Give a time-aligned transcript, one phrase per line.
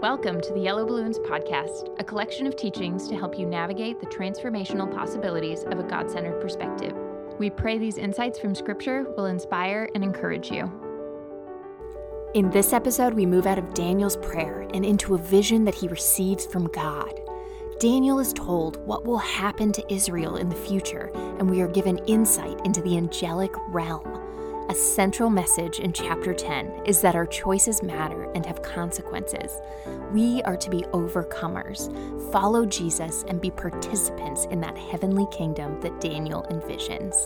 [0.00, 4.06] Welcome to the Yellow Balloons Podcast, a collection of teachings to help you navigate the
[4.06, 6.96] transformational possibilities of a God centered perspective.
[7.38, 10.72] We pray these insights from Scripture will inspire and encourage you.
[12.32, 15.86] In this episode, we move out of Daniel's prayer and into a vision that he
[15.86, 17.20] receives from God.
[17.78, 21.98] Daniel is told what will happen to Israel in the future, and we are given
[22.06, 24.19] insight into the angelic realm.
[24.70, 29.50] A central message in chapter 10 is that our choices matter and have consequences.
[30.12, 31.90] We are to be overcomers,
[32.30, 37.16] follow Jesus, and be participants in that heavenly kingdom that Daniel envisions.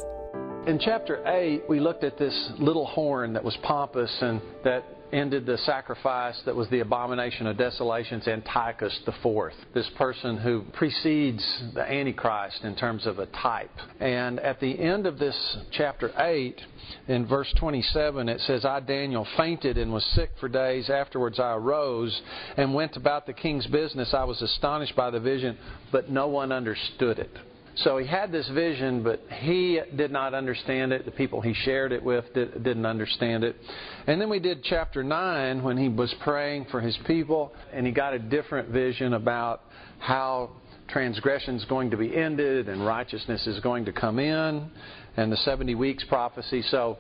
[0.66, 5.46] In chapter 8, we looked at this little horn that was pompous and that ended
[5.46, 11.88] the sacrifice that was the abomination of desolations, Antiochus IV, this person who precedes the
[11.88, 13.70] Antichrist in terms of a type.
[14.00, 16.60] And at the end of this chapter 8,
[17.06, 20.90] in verse 27, it says, I, Daniel, fainted and was sick for days.
[20.90, 22.20] Afterwards I arose
[22.56, 24.12] and went about the king's business.
[24.12, 25.56] I was astonished by the vision,
[25.92, 27.30] but no one understood it.
[27.76, 31.04] So he had this vision, but he did not understand it.
[31.04, 33.56] The people he shared it with did, not understand it.
[34.06, 37.92] And then we did chapter 9 when he was praying for his people, and he
[37.92, 39.62] got a different vision about
[39.98, 40.50] how
[40.88, 44.70] transgression is going to be ended and righteousness is going to come in,
[45.16, 46.62] and the 70 weeks prophecy.
[46.62, 46.98] So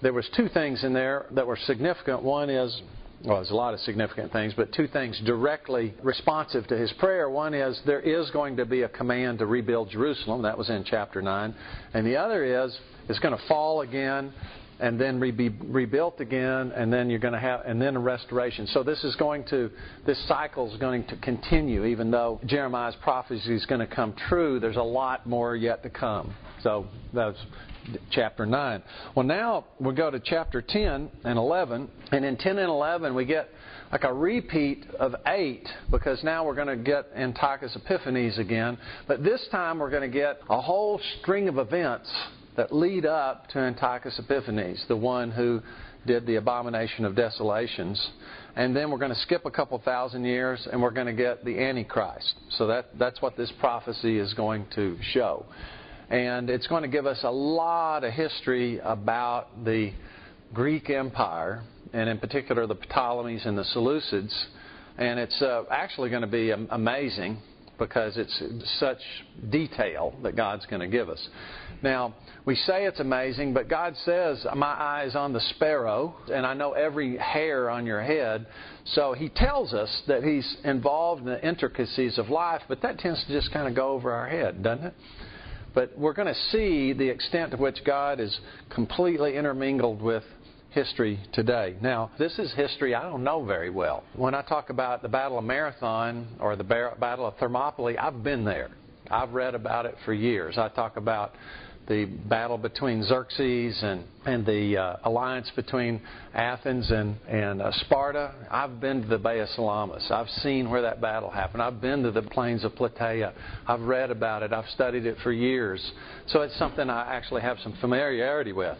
[0.00, 2.22] there was two things in there that were significant.
[2.22, 2.80] One is
[3.26, 7.28] well, there's a lot of significant things, but two things directly responsive to his prayer.
[7.28, 10.42] One is there is going to be a command to rebuild Jerusalem.
[10.42, 11.52] That was in chapter 9.
[11.92, 14.32] And the other is it's going to fall again
[14.80, 18.66] and then be rebuilt again, and then you're going to have, and then a restoration.
[18.66, 19.70] So this is going to,
[20.04, 24.60] this cycle is going to continue, even though Jeremiah's prophecy is going to come true.
[24.60, 26.34] There's a lot more yet to come.
[26.62, 27.38] So that's
[28.10, 28.82] chapter 9.
[29.14, 31.88] Well, now we go to chapter 10 and 11.
[32.12, 33.48] And in 10 and 11, we get
[33.92, 38.78] like a repeat of 8 because now we're going to get Antiochus Epiphanes again.
[39.06, 42.10] But this time we're going to get a whole string of events
[42.56, 45.60] that lead up to Antiochus Epiphanes, the one who
[46.06, 48.10] did the abomination of desolations.
[48.54, 51.44] And then we're going to skip a couple thousand years and we're going to get
[51.44, 52.34] the Antichrist.
[52.50, 55.44] So that, that's what this prophecy is going to show.
[56.08, 59.92] And it's going to give us a lot of history about the
[60.54, 64.32] Greek Empire, and in particular the Ptolemies and the Seleucids.
[64.96, 67.38] And it's uh, actually going to be amazing
[67.78, 68.42] because it's
[68.78, 68.98] such
[69.50, 71.28] detail that God's going to give us.
[71.82, 72.14] Now,
[72.44, 76.54] we say it's amazing, but God says, My eye is on the sparrow, and I
[76.54, 78.46] know every hair on your head.
[78.86, 83.24] So He tells us that He's involved in the intricacies of life, but that tends
[83.26, 84.94] to just kind of go over our head, doesn't it?
[85.74, 88.38] But we're going to see the extent to which God is
[88.70, 90.22] completely intermingled with
[90.76, 91.74] history today.
[91.80, 94.04] Now, this is history I don't know very well.
[94.14, 98.44] When I talk about the Battle of Marathon or the Battle of Thermopylae, I've been
[98.44, 98.68] there.
[99.10, 100.58] I've read about it for years.
[100.58, 101.32] I talk about
[101.88, 106.00] the battle between Xerxes and, and the uh, alliance between
[106.34, 108.34] Athens and, and uh, Sparta.
[108.50, 110.10] I've been to the Bay of Salamis.
[110.10, 111.62] I've seen where that battle happened.
[111.62, 113.32] I've been to the plains of Plataea.
[113.68, 114.52] I've read about it.
[114.52, 115.80] I've studied it for years.
[116.26, 118.76] So it's something I actually have some familiarity with.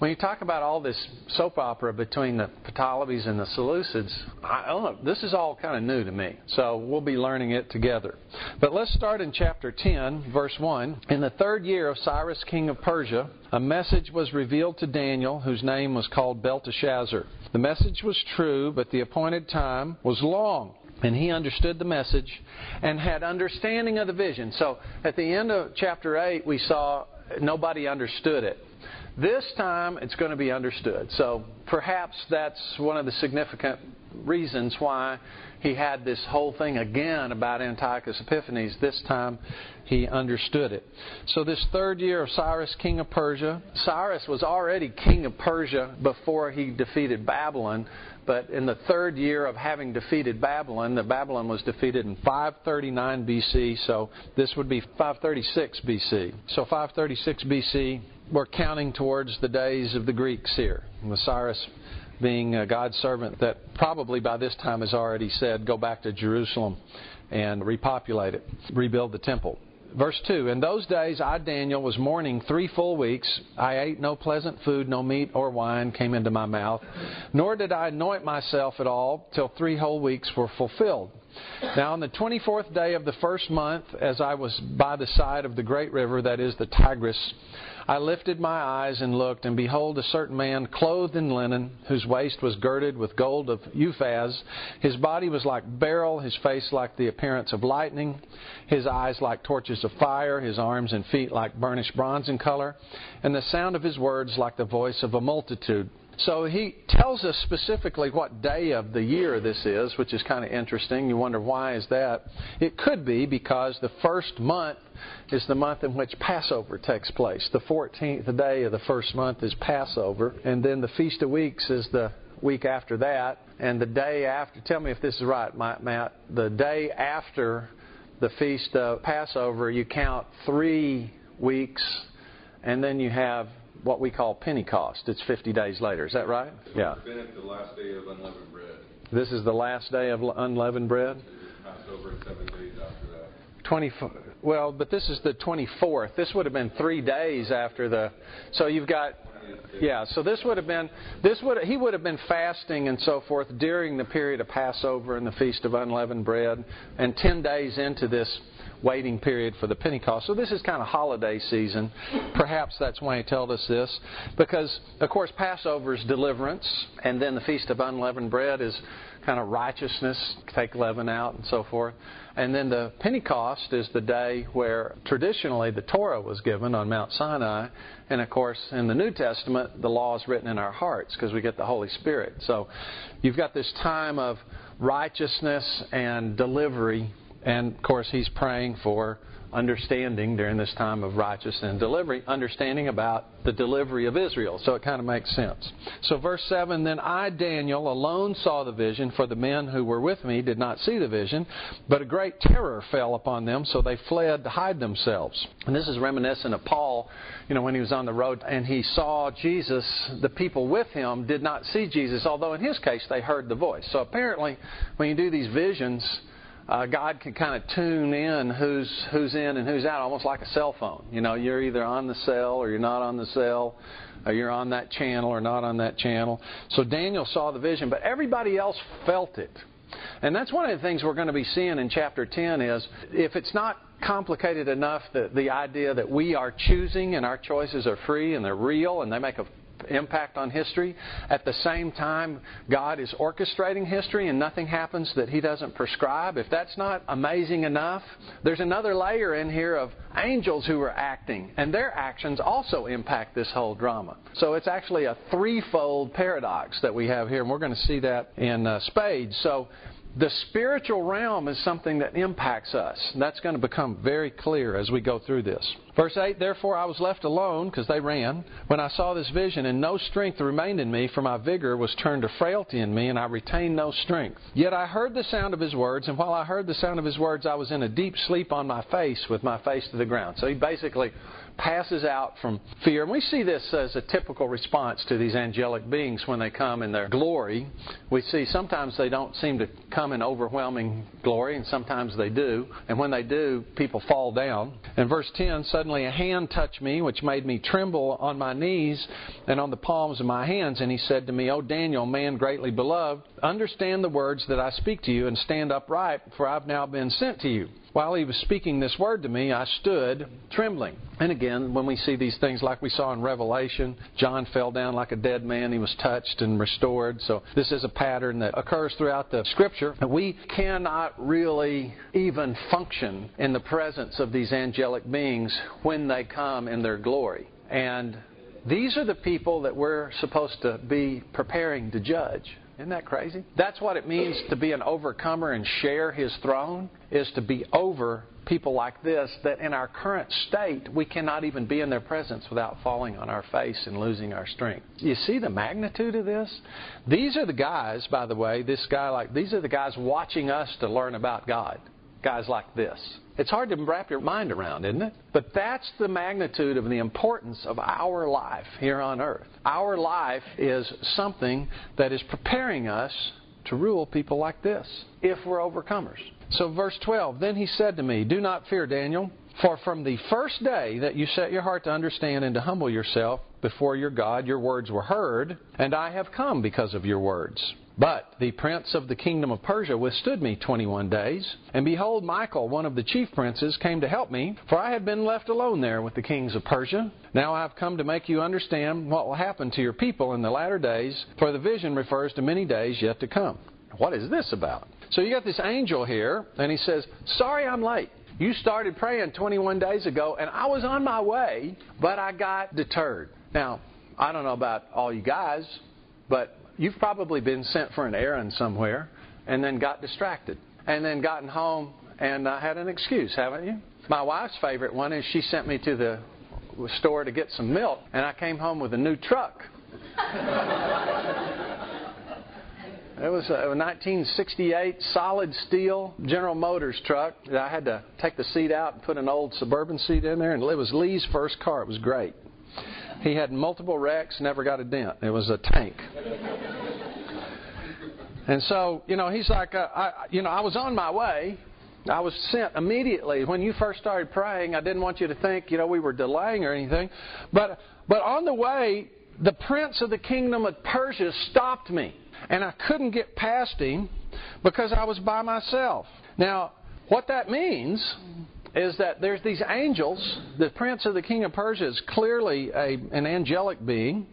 [0.00, 4.66] When you talk about all this soap opera between the Ptolemies and the Seleucids, I
[4.66, 6.36] don't know, this is all kind of new to me.
[6.48, 8.16] So we'll be learning it together.
[8.60, 11.00] But let's start in chapter 10, verse 1.
[11.08, 15.40] In the third year of Cyrus, king of Persia, a message was revealed to Daniel,
[15.40, 17.26] whose name was called Belteshazzar.
[17.52, 20.74] The message was true, but the appointed time was long.
[21.02, 22.42] And he understood the message
[22.82, 24.52] and had understanding of the vision.
[24.52, 27.06] So at the end of chapter 8, we saw
[27.40, 28.58] nobody understood it.
[29.16, 31.08] This time it's going to be understood.
[31.12, 33.78] So perhaps that's one of the significant
[34.24, 35.18] reasons why
[35.60, 38.76] he had this whole thing again about Antiochus Epiphanes.
[38.80, 39.38] This time
[39.84, 40.86] he understood it.
[41.26, 45.94] So, this third year of Cyrus, king of Persia, Cyrus was already king of Persia
[46.02, 47.86] before he defeated Babylon.
[48.26, 53.26] But in the third year of having defeated Babylon, the Babylon was defeated in 539
[53.26, 56.34] BC, so this would be 536 BC.
[56.48, 58.00] So 536 BC,
[58.32, 60.84] we're counting towards the days of the Greeks here.
[61.16, 61.66] Cyrus
[62.20, 66.12] being a God's servant that probably by this time has already said, Go back to
[66.12, 66.76] Jerusalem
[67.30, 69.58] and repopulate it, rebuild the temple.
[69.96, 73.40] Verse 2 In those days I, Daniel, was mourning three full weeks.
[73.56, 76.82] I ate no pleasant food, no meat or wine came into my mouth,
[77.32, 81.10] nor did I anoint myself at all till three whole weeks were fulfilled.
[81.76, 85.44] Now, on the 24th day of the first month, as I was by the side
[85.44, 87.34] of the great river, that is the Tigris,
[87.90, 92.06] I lifted my eyes and looked, and behold, a certain man clothed in linen, whose
[92.06, 94.44] waist was girded with gold of Uphaz.
[94.78, 98.20] His body was like beryl, his face like the appearance of lightning,
[98.68, 102.76] his eyes like torches of fire, his arms and feet like burnished bronze in color,
[103.24, 105.90] and the sound of his words like the voice of a multitude.
[106.24, 110.44] So he tells us specifically what day of the year this is, which is kind
[110.44, 111.08] of interesting.
[111.08, 112.24] You wonder why is that?
[112.60, 114.78] It could be because the first month
[115.32, 117.48] is the month in which Passover takes place.
[117.52, 121.70] The 14th day of the first month is Passover, and then the Feast of Weeks
[121.70, 122.12] is the
[122.42, 124.60] week after that, and the day after.
[124.60, 126.12] Tell me if this is right, Matt.
[126.28, 127.70] The day after
[128.20, 131.82] the feast of Passover, you count three weeks,
[132.62, 133.48] and then you have
[133.82, 135.02] what we call Pentecost.
[135.08, 136.06] It's 50 days later.
[136.06, 136.52] Is that right?
[136.74, 136.94] Yeah.
[137.04, 138.76] the last day of unleavened bread.
[139.12, 141.22] This is the last day of unleavened bread?
[141.64, 143.28] Passover seven days after that.
[143.64, 143.92] 20,
[144.42, 146.14] well, but this is the 24th.
[146.16, 148.12] This would have been three days after the.
[148.52, 149.14] So you've got.
[149.80, 150.90] Yeah, so this would have been
[151.22, 155.16] this would he would have been fasting and so forth during the period of Passover
[155.16, 156.64] and the feast of unleavened bread,
[156.98, 158.40] and ten days into this
[158.82, 160.26] waiting period for the Pentecost.
[160.26, 161.90] So this is kind of holiday season.
[162.34, 164.00] Perhaps that's why he told us this.
[164.36, 166.66] Because, of course, Passover is deliverance,
[167.04, 168.78] and then the Feast of Unleavened Bread is
[169.24, 171.94] kind of righteousness, take leaven out and so forth.
[172.36, 177.12] And then the Pentecost is the day where traditionally the Torah was given on Mount
[177.12, 177.68] Sinai.
[178.10, 181.32] And of course, in the New Testament, the law is written in our hearts because
[181.32, 182.34] we get the Holy Spirit.
[182.40, 182.68] So
[183.22, 184.38] you've got this time of
[184.78, 189.18] righteousness and delivery and of course, he's praying for
[189.52, 194.60] understanding during this time of righteousness and delivery, understanding about the delivery of Israel.
[194.64, 195.72] So it kind of makes sense.
[196.02, 200.00] So, verse 7 Then I, Daniel, alone saw the vision, for the men who were
[200.00, 201.46] with me did not see the vision,
[201.88, 205.46] but a great terror fell upon them, so they fled to hide themselves.
[205.66, 207.08] And this is reminiscent of Paul,
[207.48, 209.84] you know, when he was on the road and he saw Jesus,
[210.20, 213.54] the people with him did not see Jesus, although in his case they heard the
[213.54, 213.86] voice.
[213.90, 214.56] So apparently,
[214.96, 216.20] when you do these visions,
[216.70, 220.40] uh, God can kind of tune in who's who's in and who's out, almost like
[220.40, 221.04] a cell phone.
[221.10, 223.74] You know, you're either on the cell or you're not on the cell,
[224.24, 226.40] or you're on that channel or not on that channel.
[226.70, 229.50] So Daniel saw the vision, but everybody else felt it.
[230.22, 232.86] And that's one of the things we're going to be seeing in chapter 10 is
[233.10, 237.88] if it's not complicated enough that the idea that we are choosing and our choices
[237.88, 239.46] are free and they're real and they make a
[239.88, 240.96] impact on history.
[241.28, 242.40] At the same time,
[242.70, 246.36] God is orchestrating history and nothing happens that He doesn't prescribe.
[246.36, 248.02] If that's not amazing enough,
[248.44, 253.34] there's another layer in here of angels who are acting, and their actions also impact
[253.34, 254.16] this whole drama.
[254.34, 258.00] So it's actually a threefold paradox that we have here, and we're going to see
[258.00, 259.36] that in uh, spades.
[259.42, 259.68] So
[260.16, 262.98] the spiritual realm is something that impacts us.
[263.16, 265.76] That's going to become very clear as we go through this.
[265.96, 269.66] Verse 8 Therefore I was left alone, because they ran, when I saw this vision,
[269.66, 273.08] and no strength remained in me, for my vigor was turned to frailty in me,
[273.08, 274.40] and I retained no strength.
[274.54, 277.04] Yet I heard the sound of his words, and while I heard the sound of
[277.04, 279.96] his words, I was in a deep sleep on my face, with my face to
[279.96, 280.36] the ground.
[280.38, 281.12] So he basically
[281.60, 283.02] passes out from fear.
[283.02, 286.82] And we see this as a typical response to these angelic beings when they come
[286.82, 287.66] in their glory.
[288.10, 292.66] We see sometimes they don't seem to come in overwhelming glory, and sometimes they do.
[292.88, 294.78] And when they do, people fall down.
[294.96, 299.08] In verse 10, suddenly a hand touched me, which made me tremble on my knees
[299.46, 300.82] and on the palms of my hands.
[300.82, 304.68] And he said to me, O Daniel, man greatly beloved, understand the words that I
[304.72, 307.70] speak to you and stand upright, for I've now been sent to you.
[307.92, 310.96] While he was speaking this word to me, I stood trembling.
[311.18, 314.94] And again, when we see these things like we saw in Revelation, John fell down
[314.94, 315.72] like a dead man.
[315.72, 317.20] He was touched and restored.
[317.22, 319.96] So this is a pattern that occurs throughout the Scripture.
[320.06, 326.68] We cannot really even function in the presence of these angelic beings when they come
[326.68, 327.48] in their glory.
[327.70, 328.16] And
[328.66, 332.56] these are the people that we're supposed to be preparing to judge.
[332.80, 333.44] Isn't that crazy?
[333.58, 337.66] That's what it means to be an overcomer and share his throne, is to be
[337.74, 342.00] over people like this that in our current state we cannot even be in their
[342.00, 344.86] presence without falling on our face and losing our strength.
[344.96, 346.50] You see the magnitude of this?
[347.06, 350.50] These are the guys, by the way, this guy like these are the guys watching
[350.50, 351.78] us to learn about God.
[352.22, 352.98] Guys like this.
[353.40, 355.14] It's hard to wrap your mind around, isn't it?
[355.32, 359.46] But that's the magnitude of the importance of our life here on earth.
[359.64, 361.66] Our life is something
[361.96, 363.32] that is preparing us
[363.64, 364.86] to rule people like this
[365.22, 366.18] if we're overcomers.
[366.50, 369.30] So, verse 12 Then he said to me, Do not fear, Daniel.
[369.60, 372.88] For from the first day that you set your heart to understand and to humble
[372.88, 377.18] yourself before your God, your words were heard, and I have come because of your
[377.18, 377.74] words.
[377.98, 381.46] But the prince of the kingdom of Persia withstood me twenty one days.
[381.74, 385.04] And behold, Michael, one of the chief princes, came to help me, for I had
[385.04, 387.12] been left alone there with the kings of Persia.
[387.34, 390.40] Now I have come to make you understand what will happen to your people in
[390.40, 393.58] the latter days, for the vision refers to many days yet to come.
[393.98, 394.88] What is this about?
[395.10, 398.08] So you got this angel here, and he says, Sorry I'm late.
[398.40, 402.74] You started praying 21 days ago, and I was on my way, but I got
[402.74, 403.28] deterred.
[403.52, 403.80] Now,
[404.18, 405.62] I don't know about all you guys,
[406.30, 409.10] but you've probably been sent for an errand somewhere
[409.46, 410.56] and then got distracted
[410.86, 413.76] and then gotten home and uh, had an excuse, haven't you?
[414.08, 416.18] My wife's favorite one is she sent me to the
[416.96, 419.60] store to get some milk, and I came home with a new truck.
[423.22, 427.34] It was a 1968 solid steel General Motors truck.
[427.52, 430.54] I had to take the seat out and put an old Suburban seat in there,
[430.54, 431.82] and it was Lee's first car.
[431.82, 432.34] It was great.
[433.20, 435.18] He had multiple wrecks, never got a dent.
[435.20, 435.96] It was a tank.
[438.48, 441.58] And so, you know, he's like, uh, I, you know, I was on my way.
[442.08, 444.74] I was sent immediately when you first started praying.
[444.74, 447.10] I didn't want you to think, you know, we were delaying or anything,
[447.52, 449.10] but but on the way,
[449.40, 452.14] the prince of the kingdom of Persia stopped me
[452.48, 454.08] and I couldn't get past him
[454.62, 456.06] because I was by myself.
[456.38, 456.72] Now,
[457.08, 458.00] what that means
[458.74, 460.38] is that there's these angels.
[460.58, 464.26] The prince of the king of Persia is clearly a, an angelic being.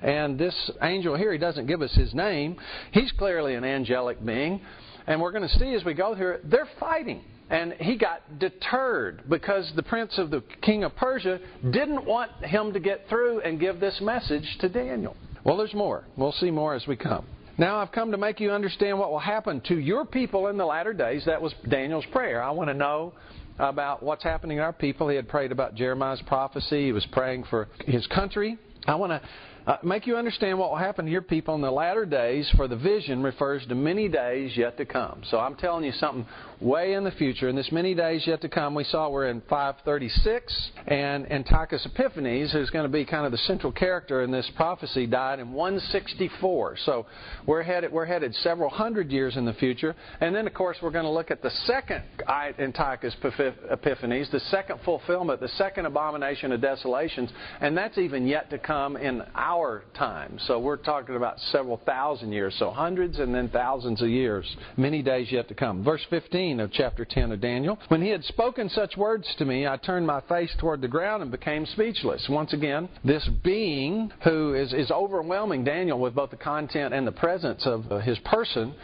[0.00, 2.56] And this angel here, he doesn't give us his name.
[2.92, 4.60] He's clearly an angelic being.
[5.06, 7.22] And we're going to see as we go through it, they're fighting.
[7.50, 11.38] And he got deterred because the prince of the king of Persia
[11.70, 15.16] didn't want him to get through and give this message to Daniel.
[15.44, 16.04] Well, there's more.
[16.16, 17.26] We'll see more as we come.
[17.58, 20.64] Now I've come to make you understand what will happen to your people in the
[20.64, 21.24] latter days.
[21.26, 22.42] That was Daniel's prayer.
[22.42, 23.12] I want to know
[23.58, 25.08] about what's happening to our people.
[25.08, 26.86] He had prayed about Jeremiah's prophecy.
[26.86, 28.56] He was praying for his country.
[28.86, 29.20] I want to
[29.66, 32.66] uh, make you understand what will happen to your people in the latter days, for
[32.66, 35.22] the vision refers to many days yet to come.
[35.30, 36.26] So I'm telling you something
[36.60, 37.48] way in the future.
[37.48, 42.52] In this many days yet to come, we saw we're in 536, and Antiochus Epiphanes,
[42.52, 46.78] who's going to be kind of the central character in this prophecy, died in 164.
[46.84, 47.06] So
[47.46, 50.90] we're headed we're headed several hundred years in the future, and then of course we're
[50.90, 56.60] going to look at the second Antiochus Epiphanes, the second fulfillment, the second abomination of
[56.60, 59.51] desolations, and that's even yet to come in our
[59.94, 60.38] time.
[60.46, 64.44] So we're talking about several thousand years, so hundreds and then thousands of years,
[64.78, 65.84] many days yet to come.
[65.84, 67.78] Verse 15 of chapter 10 of Daniel.
[67.88, 71.22] When he had spoken such words to me, I turned my face toward the ground
[71.22, 72.26] and became speechless.
[72.30, 77.12] Once again, this being who is, is overwhelming Daniel with both the content and the
[77.12, 78.74] presence of uh, his person,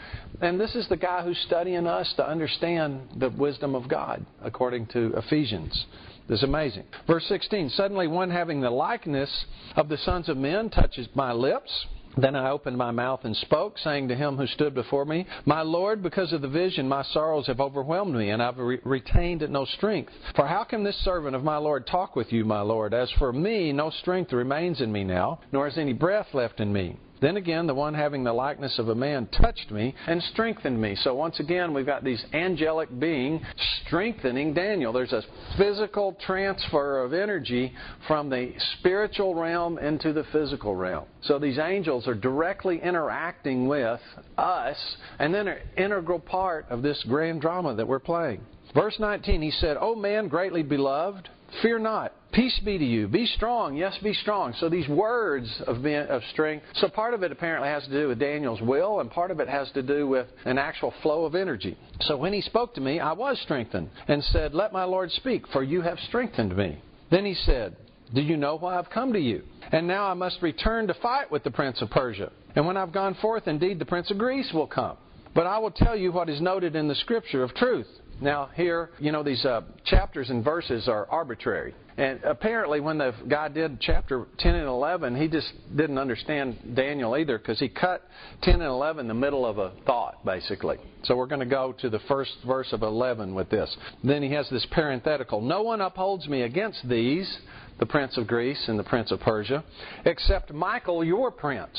[0.43, 4.87] and this is the guy who's studying us to understand the wisdom of God, according
[4.89, 5.87] to Ephesians.
[6.29, 6.85] This is amazing.
[7.07, 11.87] Verse 16 Suddenly, one having the likeness of the sons of men touches my lips.
[12.19, 15.63] Then I opened my mouth and spoke, saying to him who stood before me, My
[15.63, 19.65] Lord, because of the vision, my sorrows have overwhelmed me, and I've re- retained no
[19.65, 20.13] strength.
[20.35, 22.93] For how can this servant of my Lord talk with you, my Lord?
[22.93, 26.73] As for me, no strength remains in me now, nor is any breath left in
[26.73, 26.97] me.
[27.21, 30.95] Then again, the one having the likeness of a man touched me and strengthened me.
[30.97, 33.41] So once again, we've got these angelic being
[33.87, 34.93] strengthening Daniel.
[34.93, 35.23] There's a
[35.57, 37.73] physical transfer of energy
[38.07, 41.07] from the spiritual realm into the physical realm.
[41.23, 44.01] So these angels are directly interacting with
[44.37, 48.41] us and then an integral part of this grand drama that we're playing.
[48.75, 51.29] Verse 19, he said, O man greatly beloved,
[51.63, 52.13] fear not.
[52.33, 53.09] Peace be to you.
[53.09, 53.75] Be strong.
[53.75, 54.55] Yes, be strong.
[54.61, 56.65] So these words of, being, of strength.
[56.75, 59.49] So part of it apparently has to do with Daniel's will, and part of it
[59.49, 61.77] has to do with an actual flow of energy.
[62.03, 65.49] So when he spoke to me, I was strengthened, and said, Let my Lord speak,
[65.49, 66.83] for you have strengthened me.
[67.11, 67.77] Then he said,
[68.15, 69.43] Do you know why I've come to you?
[69.73, 72.31] And now I must return to fight with the prince of Persia.
[72.55, 74.97] And when I've gone forth, indeed the prince of Greece will come.
[75.35, 77.87] But I will tell you what is noted in the scripture of truth.
[78.21, 81.75] Now, here, you know, these uh, chapters and verses are arbitrary.
[81.97, 87.17] And apparently, when the guy did chapter 10 and 11, he just didn't understand Daniel
[87.17, 88.05] either because he cut
[88.43, 90.77] 10 and 11 in the middle of a thought, basically.
[91.03, 93.77] So we're going to go to the first verse of 11 with this.
[94.05, 97.39] Then he has this parenthetical No one upholds me against these,
[97.81, 99.65] the prince of Greece and the prince of Persia,
[100.05, 101.79] except Michael, your prince.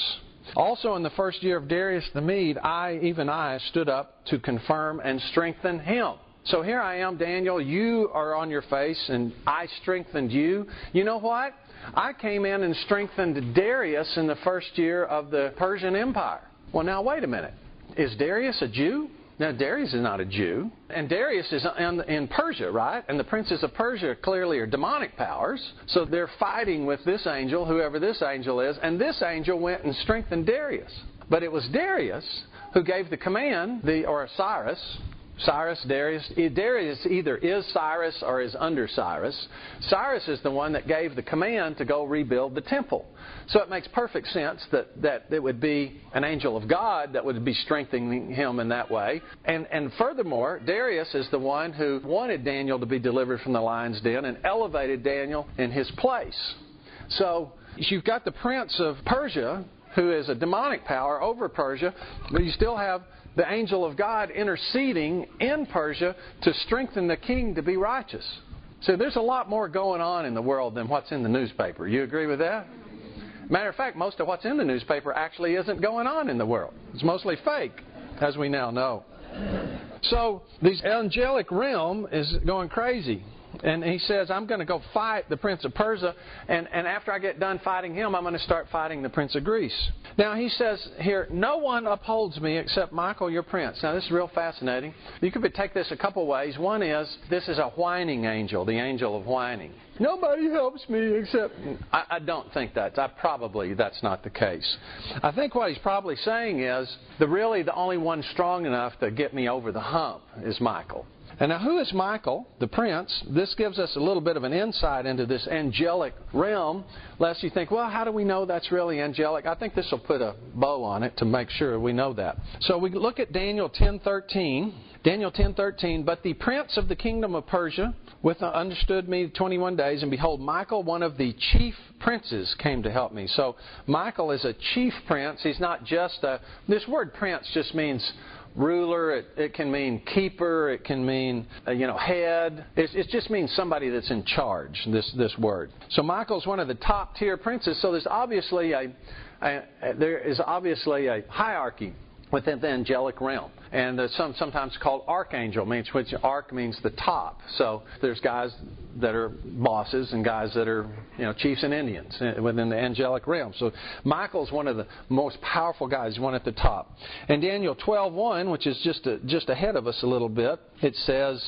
[0.56, 4.40] Also, in the first year of Darius the Mede, I, even I, stood up to
[4.40, 6.16] confirm and strengthen him.
[6.50, 7.62] So here I am, Daniel.
[7.62, 10.66] You are on your face, and I strengthened you.
[10.94, 11.54] You know what?
[11.94, 16.42] I came in and strengthened Darius in the first year of the Persian Empire.
[16.74, 17.54] Well, now, wait a minute.
[17.98, 19.10] Is Darius a Jew?
[19.38, 20.72] Now, Darius is not a Jew.
[20.90, 23.04] And Darius is in, Persia, right?
[23.08, 25.64] And the princes of Persia clearly are demonic powers.
[25.86, 28.76] So they're fighting with this angel, whoever this angel is.
[28.82, 30.92] And this angel went and strengthened Darius.
[31.30, 32.26] But it was Darius
[32.74, 34.98] who gave the command, the, or Cyrus,
[35.40, 36.32] Cyrus, Darius.
[36.54, 39.48] Darius either is Cyrus or is under Cyrus.
[39.82, 43.06] Cyrus is the one that gave the command to go rebuild the temple.
[43.48, 47.24] So it makes perfect sense that, that it would be an angel of God that
[47.24, 49.22] would be strengthening him in that way.
[49.46, 53.62] And, and furthermore, Darius is the one who wanted Daniel to be delivered from the
[53.62, 56.54] lion's den and elevated Daniel in his place.
[57.10, 59.66] So you've got the prince of Persia,
[59.96, 61.94] who is a demonic power over Persia,
[62.32, 63.02] but you still have
[63.40, 68.26] the angel of God interceding in Persia to strengthen the king to be righteous.
[68.82, 71.88] So there's a lot more going on in the world than what's in the newspaper.
[71.88, 72.68] You agree with that?
[73.50, 76.46] Matter of fact, most of what's in the newspaper actually isn't going on in the
[76.46, 76.74] world.
[76.94, 77.82] It's mostly fake,
[78.20, 79.06] as we now know.
[80.02, 83.24] So this angelic realm is going crazy.
[83.64, 86.16] And he says, I'm going to go fight the prince of Persia,
[86.48, 89.36] and, and after I get done fighting him, I'm going to start fighting the prince
[89.36, 89.92] of Greece.
[90.18, 93.80] Now, he says here, No one upholds me except Michael, your prince.
[93.84, 94.94] Now, this is real fascinating.
[95.22, 96.58] You could take this a couple ways.
[96.58, 99.74] One is, this is a whining angel, the angel of whining.
[100.00, 101.54] Nobody helps me except.
[101.92, 102.98] I, I don't think that.
[102.98, 104.78] I probably that's not the case.
[105.22, 109.12] I think what he's probably saying is the really the only one strong enough to
[109.12, 111.06] get me over the hump is Michael.
[111.40, 113.24] And now, who is Michael, the prince?
[113.30, 116.84] This gives us a little bit of an insight into this angelic realm,
[117.18, 119.46] lest you think, well, how do we know that's really angelic?
[119.46, 122.38] I think this will put a bow on it to make sure we know that.
[122.60, 124.74] So we look at Daniel 10:13.
[125.02, 129.78] Daniel 10:13, but the prince of the kingdom of Persia with uh, understood me 21
[129.78, 133.26] days, and behold, Michael, one of the chief princes, came to help me.
[133.28, 133.56] So
[133.88, 135.42] Michael is a chief prince.
[135.42, 136.42] He's not just a.
[136.68, 138.12] This word prince just means
[138.60, 139.16] ruler.
[139.16, 140.70] It, it can mean keeper.
[140.70, 142.66] It can mean uh, you know head.
[142.76, 144.80] It, it just means somebody that's in charge.
[144.92, 145.72] This this word.
[145.90, 147.82] So Michael's one of the top tier princes.
[147.82, 148.92] So there's obviously a,
[149.42, 151.94] a, a there is obviously a hierarchy
[152.32, 153.52] within the angelic realm.
[153.72, 157.40] And uh, some, sometimes called archangel, means which arch means the top.
[157.58, 158.52] So there's guys
[158.98, 162.78] that are bosses and guys that are you know chiefs and Indians uh, within the
[162.78, 163.54] angelic realm.
[163.58, 163.72] So
[164.04, 166.96] Michael's one of the most powerful guys, one at the top.
[167.28, 170.96] And Daniel 12:1, which is just a, just ahead of us a little bit, it
[170.96, 171.44] says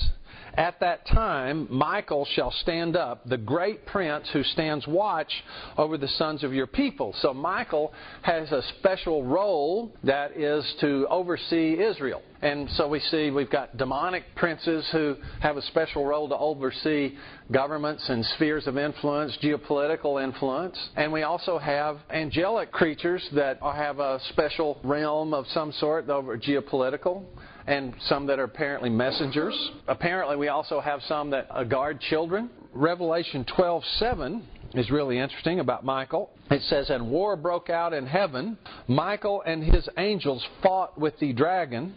[0.55, 5.31] at that time, Michael shall stand up, the great prince who stands watch
[5.77, 7.13] over the sons of your people.
[7.19, 12.21] So Michael has a special role that is to oversee Israel.
[12.41, 17.15] And so we see we've got demonic princes who have a special role to oversee
[17.51, 20.77] governments and spheres of influence, geopolitical influence.
[20.95, 26.35] And we also have angelic creatures that have a special realm of some sort over
[26.37, 27.25] geopolitical
[27.67, 29.55] and some that are apparently messengers.
[29.87, 32.49] Apparently, we also have some that uh, guard children.
[32.73, 34.41] Revelation 12:7
[34.73, 36.29] is really interesting about Michael.
[36.49, 38.57] It says, And war broke out in heaven.
[38.87, 41.95] Michael and his angels fought with the dragon,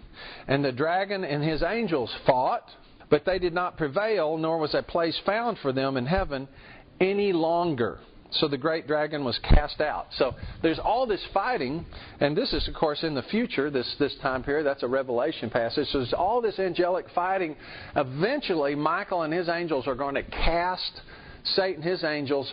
[0.48, 2.68] and the dragon and his angels fought,
[3.10, 6.48] but they did not prevail, nor was a place found for them in heaven
[7.00, 8.00] any longer.
[8.34, 10.06] So the great dragon was cast out.
[10.16, 11.86] So there's all this fighting,
[12.20, 14.64] and this is, of course, in the future, this, this time period.
[14.64, 15.88] That's a Revelation passage.
[15.88, 17.56] So there's all this angelic fighting.
[17.94, 21.00] Eventually, Michael and his angels are going to cast
[21.44, 22.52] Satan, his angels,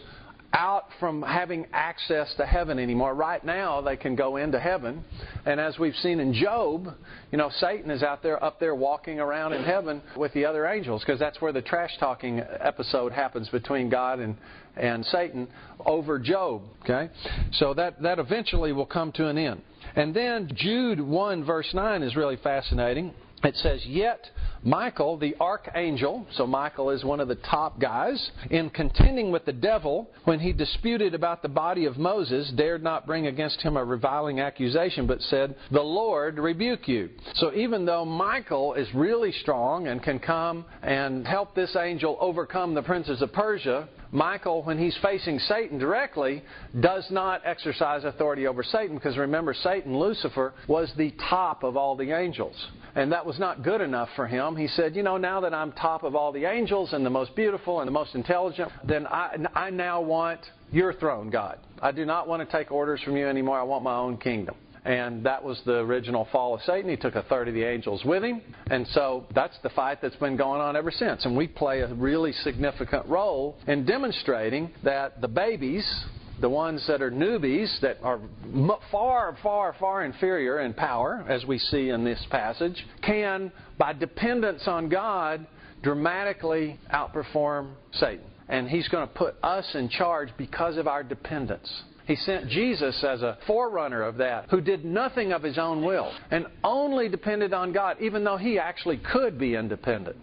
[0.54, 3.14] out from having access to heaven anymore.
[3.16, 5.04] Right now, they can go into heaven.
[5.46, 6.94] And as we've seen in Job,
[7.32, 10.66] you know, Satan is out there, up there walking around in heaven with the other
[10.66, 14.36] angels because that's where the trash talking episode happens between God and,
[14.76, 15.48] and Satan
[15.86, 16.64] over Job.
[16.84, 17.10] Okay?
[17.54, 19.62] So that, that eventually will come to an end.
[19.96, 23.14] And then Jude 1, verse 9 is really fascinating.
[23.44, 24.30] It says, Yet
[24.64, 29.54] Michael, the archangel, so Michael is one of the top guys, in contending with the
[29.54, 33.84] devil when he disputed about the body of Moses, dared not bring against him a
[33.84, 37.10] reviling accusation, but said, The Lord rebuke you.
[37.36, 42.76] So even though Michael is really strong and can come and help this angel overcome
[42.76, 46.44] the princes of Persia, Michael, when he's facing Satan directly,
[46.80, 51.96] does not exercise authority over Satan because remember, Satan, Lucifer, was the top of all
[51.96, 52.56] the angels.
[52.96, 54.58] And that was not good enough for him.
[54.58, 57.36] He said, You know, now that I'm top of all the angels and the most
[57.36, 61.60] beautiful and the most intelligent, then I, I now want your throne, God.
[61.82, 63.58] I do not want to take orders from you anymore.
[63.60, 64.56] I want my own kingdom.
[64.84, 66.90] And that was the original fall of Satan.
[66.90, 68.42] He took a third of the angels with him.
[68.72, 71.26] And so that's the fight that's been going on ever since.
[71.26, 75.86] And we play a really significant role in demonstrating that the babies
[76.42, 78.20] the ones that are newbies, that are
[78.92, 84.68] far, far, far inferior in power, as we see in this passage, can, by dependence
[84.68, 85.46] on God,
[85.84, 88.26] dramatically outperform Satan.
[88.50, 91.72] And he's going to put us in charge because of our dependence.
[92.12, 96.12] He sent Jesus as a forerunner of that, who did nothing of his own will
[96.30, 100.18] and only depended on God, even though he actually could be independent.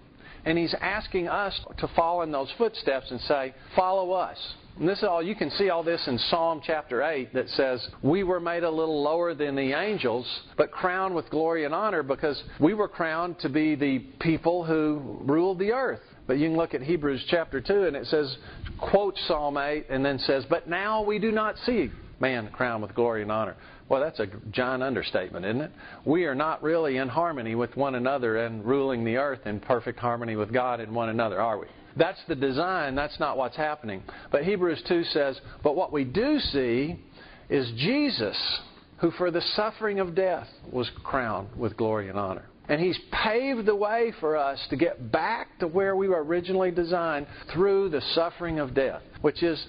[0.44, 4.36] And he's asking us to follow in those footsteps and say, Follow us.
[4.78, 7.88] And this is all you can see all this in Psalm chapter 8 that says,
[8.02, 10.26] We were made a little lower than the angels,
[10.58, 15.22] but crowned with glory and honor because we were crowned to be the people who
[15.24, 16.02] ruled the earth.
[16.28, 18.36] But you can look at Hebrews chapter 2 and it says,
[18.78, 22.94] quotes Psalm 8 and then says, But now we do not see man crowned with
[22.94, 23.56] glory and honor.
[23.88, 25.70] Well, that's a giant understatement, isn't it?
[26.04, 29.98] We are not really in harmony with one another and ruling the earth in perfect
[29.98, 31.66] harmony with God and one another, are we?
[31.96, 34.02] That's the design, that's not what's happening.
[34.30, 37.00] But Hebrews 2 says, But what we do see
[37.48, 38.36] is Jesus,
[38.98, 42.44] who for the suffering of death was crowned with glory and honor.
[42.68, 46.70] And He's paved the way for us to get back to where we were originally
[46.70, 49.64] designed through the suffering of death, which is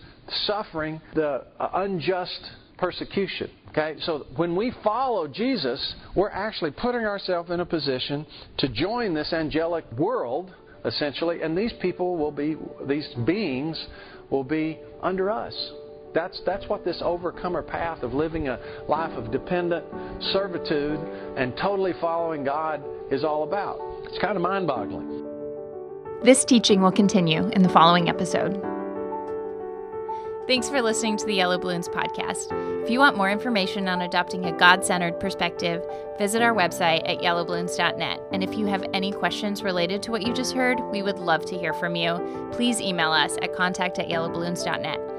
[0.45, 3.49] suffering the uh, unjust persecution.
[3.69, 8.25] Okay, so when we follow Jesus, we're actually putting ourselves in a position
[8.57, 10.53] to join this angelic world,
[10.85, 12.57] essentially, and these people will be,
[12.87, 13.87] these beings
[14.31, 15.53] will be under us.
[16.13, 19.85] That's, that's what this overcomer path of living a life of dependent
[20.31, 20.99] servitude
[21.37, 23.79] and totally following God is all about.
[24.05, 25.25] It's kind of mind boggling.
[26.23, 28.59] This teaching will continue in the following episode.
[30.47, 32.47] Thanks for listening to the Yellow Balloons podcast.
[32.83, 35.83] If you want more information on adopting a God centered perspective,
[36.17, 38.19] visit our website at yellowballoons.net.
[38.33, 41.45] And if you have any questions related to what you just heard, we would love
[41.45, 42.49] to hear from you.
[42.51, 45.18] Please email us at contact at yellowballoons.net.